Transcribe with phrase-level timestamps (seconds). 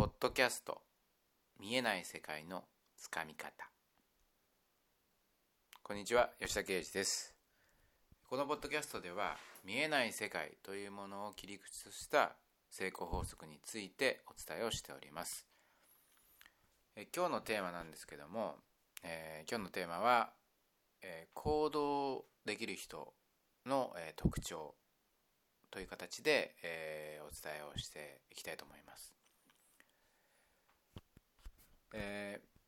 [0.00, 0.80] ポッドキャスト。
[1.60, 2.64] 見えない世界の
[2.96, 3.52] つかみ方。
[5.82, 7.34] こんにちは吉田圭司です。
[8.26, 12.32] このポッドキャストでは見えない世界というものを切り口とした
[12.70, 15.46] 成功法則についてお伝えをしております。
[16.96, 18.54] え今日のテーマなんですけども、
[19.04, 20.32] えー、今日のテーマは、
[21.02, 23.12] えー、行動できる人
[23.66, 24.74] の、えー、特徴
[25.70, 29.19] という形で、え、お伝えをしていきたいと思います。
[31.92, 32.60] えー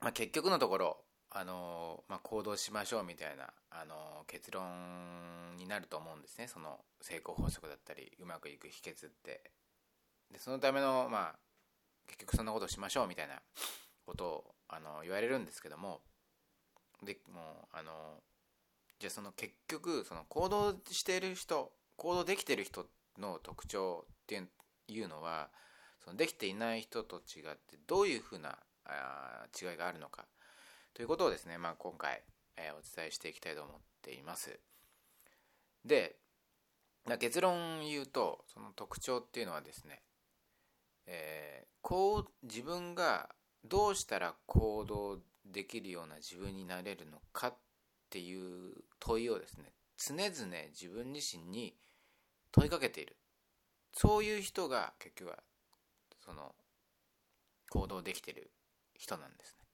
[0.00, 6.48] まあ、結局のところ、あのまあ、行動しましょうみたいな、あの結論になると思うんですね。
[6.48, 9.50] その成功法則だったりうまくいく秘訣って。
[10.32, 11.38] でそのための、まあ、
[12.06, 13.34] 結局そんなことをしましょうみたいな
[14.06, 16.00] ことをあの言われるんですけども
[17.04, 17.92] でもうあの
[18.98, 22.86] じゃあその結局その行動している人行動できてる人
[23.18, 24.42] の特徴って
[24.88, 25.50] いうのは
[26.04, 30.26] そのできていない人と違ってどういうふうなあ違いがあるのか
[30.94, 32.22] ということをですね、まあ、今回、
[32.56, 34.58] えー、お伝えしていきたいと思っています。
[35.84, 36.16] で
[37.18, 40.02] 結論言うとその特徴っていうのはですね、
[41.06, 43.28] えー、こう自分が
[43.64, 47.54] どうしたら行動できるような自分になれるのかっ
[48.10, 50.30] ていう問いをですね常々
[50.68, 51.74] 自分自身に
[52.52, 53.16] 問いかけている
[53.92, 55.38] そういう人が結局は
[56.24, 56.54] その
[57.70, 58.50] 行動できてる
[58.94, 59.64] 人なんですね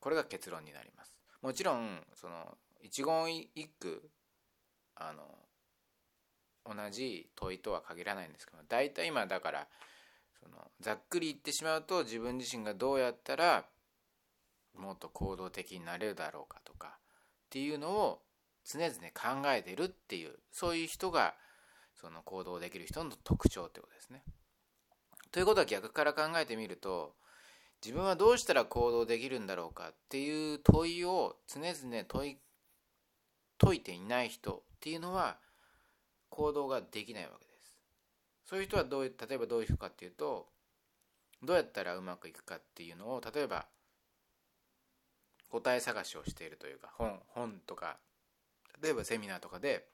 [0.00, 4.10] これが結論になりますもちろんその一言一句
[4.96, 5.22] あの
[6.64, 9.66] 同じ問いとは限らないんですけど大体今だから
[10.42, 13.64] そのざっくり言ってしまうと自分自身がどうやったら
[14.78, 18.20] もっと行動的になれるだろうかとかっていうのを
[18.64, 21.34] 常々考えてるっていうそういう人が
[21.94, 24.22] その行動できる人の特徴ってことですね。
[25.32, 27.14] ということは逆から考えてみると
[27.84, 32.38] 自分はどうしたら行動できるんだろうかっていう問いを常々問い
[33.58, 35.38] 解いていない人っていうのは
[36.30, 37.76] 行動ができないわけです。
[38.46, 40.48] そういう人はどう例えばどういう人かっていうと
[41.42, 43.66] どうやったらうまくいくかっていうのを例えば
[45.50, 47.98] 答え探しをしているというか本本とか
[48.82, 49.86] 例えばセミナーとかで、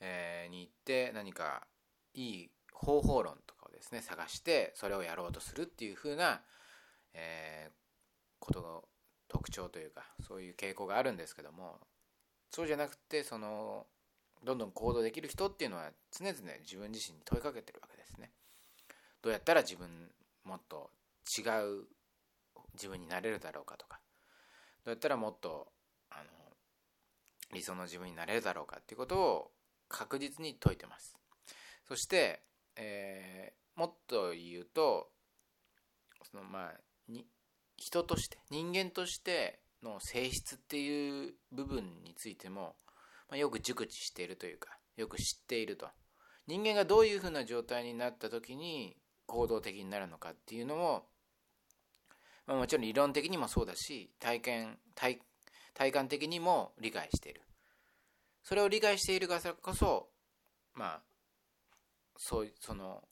[0.00, 1.66] えー、に行って何か
[2.14, 6.40] いい方法論とかをですね探してそれをやろうとするっていうふうな、
[7.12, 7.72] えー、
[8.38, 8.84] ことの
[9.28, 11.78] 特徴というかそういう傾向があるんですけども
[12.50, 13.86] そうじゃなくてその
[14.44, 18.30] どんどん行動できる人っていうのは常々自分自身に問いかけてるわけですね。
[19.20, 19.88] どうやったら自分
[20.44, 20.90] もっと
[21.26, 21.42] 違
[21.82, 21.86] う
[22.74, 23.98] 自分になれるだろうかとか
[24.84, 25.66] どうやったらもっと
[26.10, 26.30] あの
[27.52, 29.50] 理想の自分になれるだろうかっていうことを
[29.88, 31.18] 確実に説いてます
[31.88, 32.42] そして、
[32.78, 35.10] えー、もっと言うと
[36.30, 37.26] そのまあに
[37.76, 42.76] 人として人間としての性質っていう部分についても、
[43.28, 45.88] まあ、よく熟知しているというかよく知っていると。
[46.46, 48.96] 人間がどういうふうな状態になった時に
[49.26, 51.04] 行動的になるのかっていうのも、
[52.46, 55.20] まあ、もちろん理論的にもそうだし体験体
[55.74, 57.42] 体感的にも理解している。
[58.42, 60.08] それを理解しているからこそ
[60.74, 61.02] まあ
[62.18, 63.02] そうその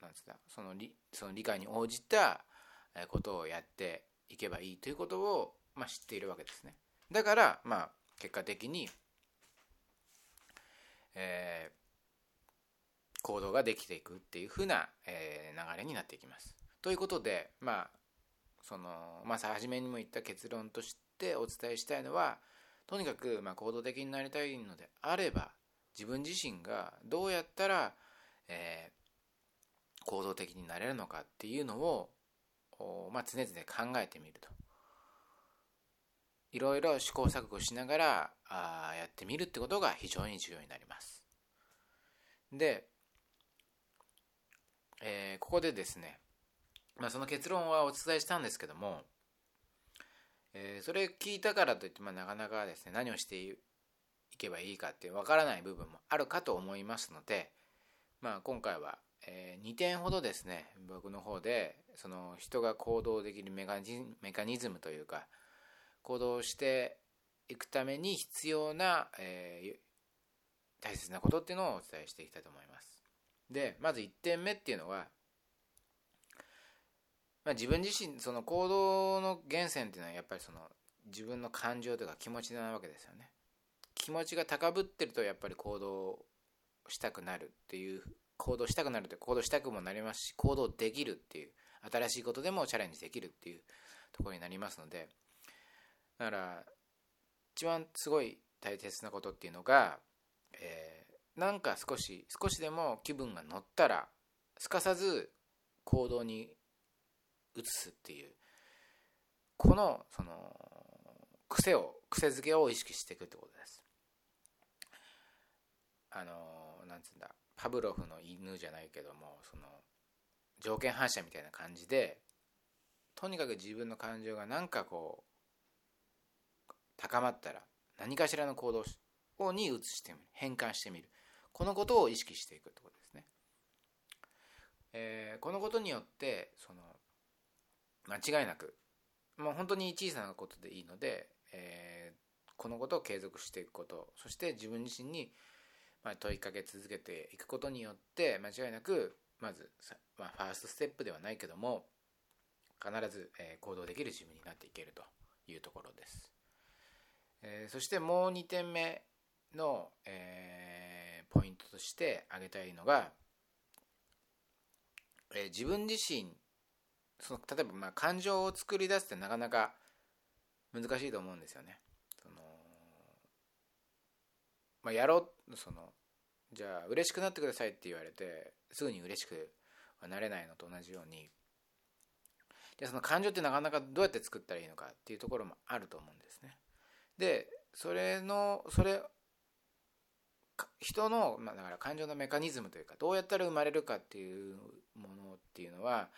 [0.00, 2.44] なんつったその理その理解に応じた
[3.08, 6.74] ことをやっていけばいいということを、まあ、知っているわけですね。
[7.10, 8.88] だからまあ結果的に、
[11.14, 16.54] えー、行動ができていくっていうふうな、えー、流れになっていきます。
[16.82, 17.90] ということでまあ
[18.62, 22.38] そのまあ初めにも言った結論としてお伝えしたいのは
[22.86, 25.52] とにかくまあ行動的になりたいのであれば
[25.98, 27.94] 自分自身がどうやったら、
[28.52, 32.10] えー、行動的になれるのかっていうのを、
[33.12, 34.48] まあ、常々考えてみると。
[36.52, 41.24] いろいろ試行錯誤しながらあやってみるってことが非常に重要になります。
[42.52, 42.84] で、
[45.00, 46.18] えー、ここでですね、
[46.98, 49.02] まあ、その結論はお伝えしたんですけども
[50.54, 53.54] えー、それ聞いたからといって、まあ、なかなかですね何をしてい
[54.36, 57.50] けばいいかってわからない部分もあるかと思いますので、
[58.22, 65.26] まあ、今回は、えー、2点ほどですね僕の方でその人が行動できるメカニズムというか
[66.02, 66.96] 行動して
[67.48, 73.02] いくために必要な、えー、大切なことっていうのをお伝えしていきたいと思います。
[73.50, 75.06] でまず1点目っていうのは
[77.44, 80.60] まあ、自分自身その行動の源泉っていうのはやっぱりその
[81.06, 83.30] 自分の感情というか気持ちなわけですよね
[83.94, 86.24] 気持ちが高ぶってるとやっぱり行動
[86.88, 88.02] したくなるっていう
[88.36, 91.50] 行動したくなると行動したくもなりますし行動できるっていう
[91.90, 93.60] 新しいことでもチャレンジできるっていう
[94.12, 95.08] ところになりますので
[96.18, 96.62] だから
[97.56, 99.98] 一番すごい大切なことっていうのが、
[100.52, 104.08] えー、なんか少し少しでも気分が乗ったら
[104.58, 105.30] すかさず
[105.84, 106.48] 行動に
[107.56, 108.30] 移すっていう
[109.56, 110.32] このその
[111.48, 113.82] 癖を癖づけを意識していくってことです。
[116.10, 116.61] あの
[116.92, 119.62] なんつうんだパブロフの犬じゃないけどもその
[120.60, 122.18] 条件反射みたいな感じで
[123.14, 127.60] とにかく自分の感情が何かこう高まったら
[127.98, 128.84] 何かしらの行動
[129.38, 131.08] をに移してみる変換してみる。
[131.52, 133.24] このことを意識していくってことですね、
[134.94, 136.82] えー、このことによってその
[138.08, 138.74] 間違いなく
[139.36, 145.30] もう本当に小さなことでいいので、えー、このことを継続していくことそして自分自身に
[146.02, 149.70] まあ問いかけ続けていくことによって間違いなくまず、
[150.18, 151.86] まあ、ファーストステップではないけども
[152.84, 155.04] 必ず、え行動できる自分になっていけると
[155.46, 156.32] いうところです、
[157.42, 159.02] え、そしてもう2点目
[159.54, 163.12] の、え、ポイントとして挙げたいのが、
[165.32, 166.34] え、自分自身
[167.22, 169.72] その例えばまあ感情を作り出すってなかなか
[170.74, 171.78] 難しいと思うんですよね。
[172.20, 172.34] その
[174.82, 175.92] まあ、やろうその
[176.52, 179.50] じゃあ嬉しくなってくださいって言われてすぐに嬉しく
[180.00, 181.30] はなれないのと同じように
[182.78, 186.56] でその感情ってなかなかどうやって作ったらいいのかっていうところもあると思うんですね。
[187.18, 189.02] でそれのそれ
[190.80, 194.56] 人の、まあ、だから感情のメカニズムというかどうやったら生まれるかっていう
[194.96, 196.08] ものっていうのは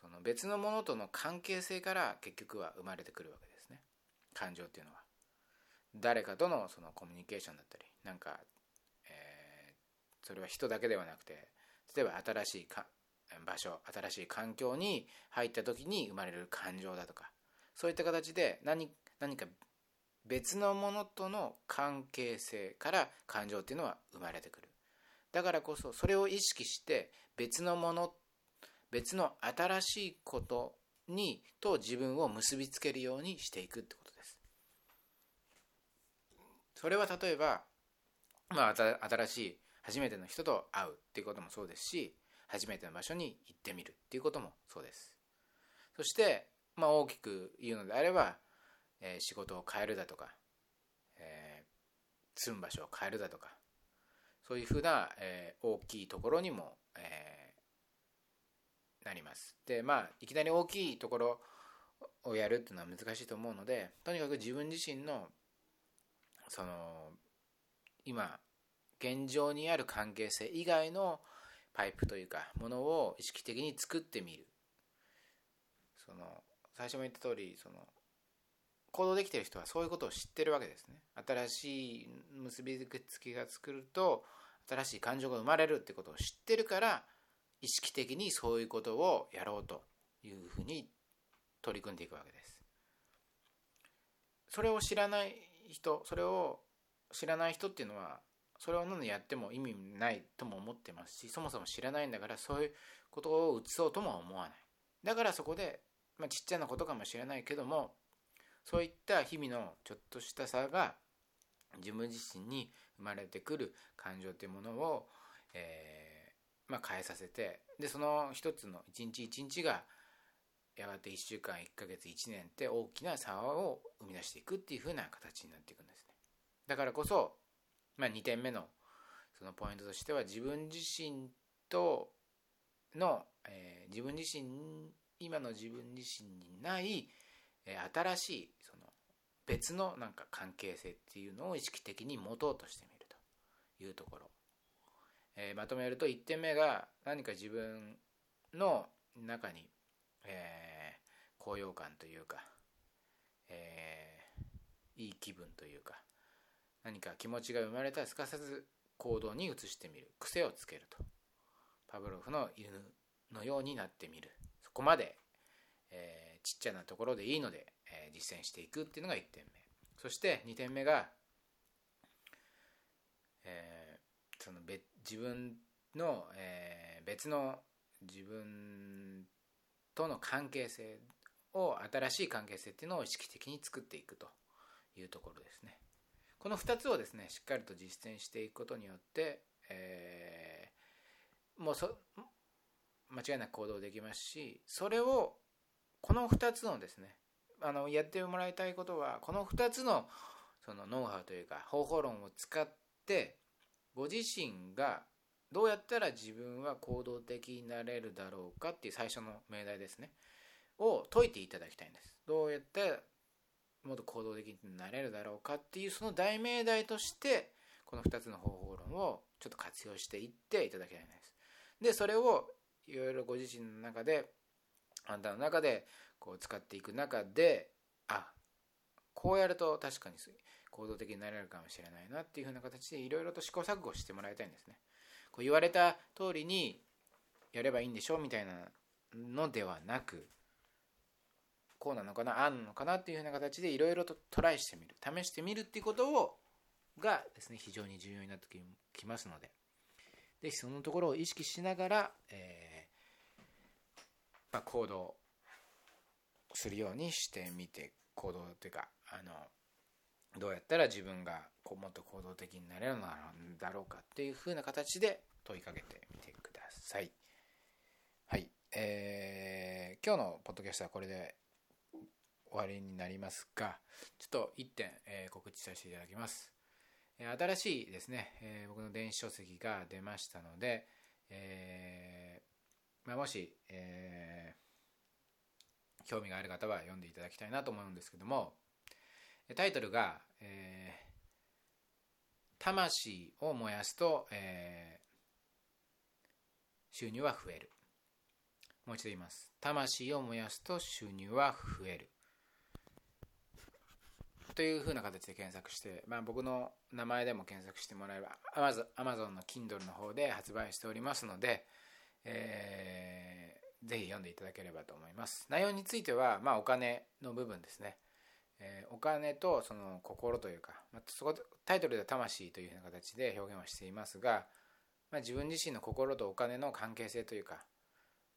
[0.00, 3.80] その別のものとの関係性から結局は生まれてくるわけですね
[4.34, 4.98] 感情っていうのは
[5.94, 8.40] 誰かとのそのコミュニケーションだったりなんか、
[10.22, 11.48] それは人だけではなくて
[11.94, 12.86] 例えば新しいか
[13.44, 17.30] 場所新しい環境に入った時に生まれる感情だとか
[17.74, 18.90] そういった形で何
[19.20, 19.46] 何か
[20.24, 24.68] 別のものとの関係性から感情っていうのは生まれてくる。
[25.32, 28.12] だからこそそれを意識して別のもの
[28.90, 30.74] 別の新しいこと
[31.08, 34.38] にと自分を結びつけるようにしていくってことです。
[36.74, 37.62] それは例えば、
[38.50, 42.14] まあ、新しい初めての人と会うっていうこともそうですし
[42.48, 45.14] 初めての場所に行ってみるっていうこともそうです。
[45.96, 48.36] そして、まあ、大きく言うのであれば、
[49.00, 50.28] えー、仕事を変えるだとか、
[51.18, 53.48] えー、住む場所を変えるだとか
[54.46, 57.42] そういうふうな、えー、大きいところにも、え
[59.04, 59.56] なります。
[59.66, 61.40] でまあいきなり大きいところ
[62.24, 65.28] をやるっていうのは難しいと思うのでとにかく自分自身の
[66.48, 67.10] その
[68.04, 68.38] 今
[69.02, 71.20] 現状にある関係性以外の
[71.74, 74.46] パイプというかものを意識的に作ってみる。
[76.06, 76.42] その
[76.76, 77.88] 最初も言った通りその
[78.92, 80.96] 行動できてる人はそういうことを知ってるわけですね。
[81.26, 82.78] 新しい結び
[83.08, 84.24] つきが作ると
[84.68, 87.02] 新しい感情が生まれるってことを知ってるから
[87.60, 89.82] 意識的にそういうことをやろうと
[90.22, 90.88] いうふうに
[91.62, 92.58] 取り組んでいくわけです。
[94.50, 95.34] それを知らない
[95.70, 96.60] 人それを
[97.10, 98.20] 知らない人っていうのは
[98.64, 102.70] それを何でやっても意味ないとも思ってますしそもそも知らないんだからそういう
[103.10, 104.52] ことを移そうとも思わない。
[105.02, 105.80] だからそこで、
[106.16, 107.94] まあ、ちっちゃなことかもしれないけども
[108.64, 110.94] そういった日々のちょっとした差が
[111.78, 115.08] 自分自身に生まれてくる感情というものを、
[115.54, 119.82] えー、まあ、変えさせてでその一つの一日一日が
[120.76, 126.14] やがて1週間1ヶ月1年って大きな差を生み出していくっていう風な形になっていくんですね。
[126.68, 127.41] だからこそ
[127.96, 128.64] まあ、2点目の
[129.38, 131.28] そのポイントとしては自分自身
[131.68, 132.10] と
[132.96, 134.44] の、えー、自分自身
[135.18, 137.08] 今の自分自身にない、
[137.66, 138.82] えー、新しいその
[139.46, 143.12] 別のなんか関係性っていうのを意識的に持とうとしてみると。
[143.82, 144.30] いうところ、
[145.36, 147.96] えー、まとめると1点目が何か自分
[148.54, 149.66] の中に、
[150.24, 150.98] えー、
[151.38, 152.38] 高揚感というか、
[153.48, 155.94] えー、いい気分というか
[156.84, 160.10] 何か気持ちが生まれたらすかさず行動に移してみる。
[160.18, 160.98] 癖をつけると。
[161.88, 162.68] パブロフの犬
[163.32, 164.30] のようになってみる。
[164.64, 165.16] そこまで、
[165.90, 169.60] えー、ちっちゃなところでいいので、えー、実践していくっていうのが1点目。
[169.96, 171.08] そして2点目が、
[173.44, 175.56] えー、その別自分
[175.94, 177.58] の、え、別の
[178.02, 179.24] 自分
[179.94, 181.00] との関係性
[181.54, 184.28] を新しい関係性っていうのを意識的に作っていくと
[184.96, 185.78] いうところですね。
[186.42, 191.88] この2つをですねしっかりと実践していくことによって、えー、もうそ
[193.10, 195.34] 間違いなく行動できますしそれを
[196.00, 197.14] この2つのですね
[197.60, 200.08] あのやってもらいたいことはこの2つの
[200.66, 202.68] そのノウハウというか方法論を使っ
[203.06, 203.36] て
[203.94, 205.02] ご自身が
[205.52, 210.10] どうやったら自分は行動的になれるだろうかっていう最初の命題ですね。
[210.78, 212.16] を解いていただきたいんです。
[212.26, 213.00] どうやって
[213.84, 217.50] もっと行動的になれるだろうかっていうその大命題として
[217.84, 221.34] この2つの方法論をちょっと活用していっていただきたいです。
[221.80, 222.54] でそれを
[222.86, 224.26] いろいろご自身の中で
[225.06, 225.86] あんたの中で
[226.18, 227.70] こう使っていく中で
[228.08, 228.26] あ
[229.14, 230.16] こうやると確かに
[230.70, 234.78] 行動的になれるかもしれないなっていうふうな形でいろいろと試行錯誤してもらいたいんですね。
[235.30, 236.80] こう言われた通りに
[237.52, 238.52] やればいいんでしょうみたいな
[239.14, 240.28] のではなく
[241.82, 246.36] こうなのかなあんのかなっていうふうな形でいろいろとトライしてみる試してみるっていうことを
[247.00, 248.46] がですね非常に重要になって
[248.96, 249.50] きますので
[250.42, 253.42] ぜひそのところを意識しながら、えー
[254.52, 255.16] まあ、行動
[256.54, 259.32] するようにしてみて行動というかあの
[260.38, 263.08] どうやったら自分がこうもっと行動的になれるの
[263.60, 267.10] だろうかっていうふうな形で問いかけてみてください。
[268.28, 271.34] はい、えー、今日のポッドキャストはこれで
[272.52, 273.78] 終わりになりますが、
[274.18, 276.52] ちょっと1点、えー、告知させていただきます。
[277.18, 280.86] 新しいですね、えー、僕の電子書籍が出ましたので、
[281.30, 288.54] えーまあ、もし、えー、興味がある方は読んでいただきたいなと思うんですけども、
[289.56, 297.70] タイトルが、えー、魂を燃やすと、えー、収入は増える。
[298.86, 299.50] もう一度言います。
[299.60, 302.11] 魂を燃やすと収入は増える。
[304.54, 311.64] というふうな形で検索して、まあ、僕の名前でも検索してもらえば Amazon の Kindle の方で発売しておりますので、
[312.24, 315.46] えー、ぜひ読んでいただければと思います。
[315.48, 317.96] 内容については、まあ、お金の部分ですね。
[318.60, 324.46] えー、お金とその心というか、まあ、そこタイトルでは魂というような形で表現をしていますが、
[325.10, 327.64] まあ、自分自身の心とお金の関係性というか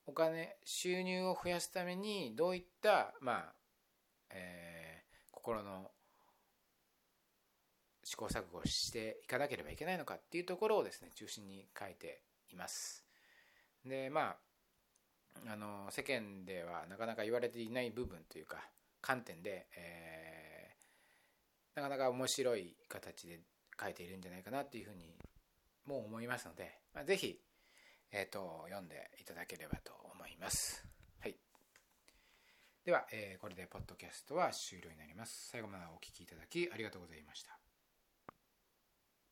[0.07, 3.53] お金収入を増やすためにどういった、まあ
[4.31, 5.91] えー、心の
[8.05, 12.21] 試行錯誤していかなければいけないのかっていうところをですね中心に書いて
[12.53, 13.03] います。
[13.83, 14.35] でま
[15.43, 18.57] ああの世間ではなかなか言われていない部分というか
[19.01, 23.41] 観点で、えー、なかなか面白い形で
[23.79, 25.17] 書いているんじゃないかなっていうふうに
[25.85, 27.39] も思いますので、まあ、ぜひ、
[28.11, 30.85] えーと、読んでいただければと思います。
[31.19, 31.35] はい、
[32.85, 35.49] では、えー、これでポッドキャストは終了になります。
[35.51, 37.64] 最後までお聴きいただきありがとうございました。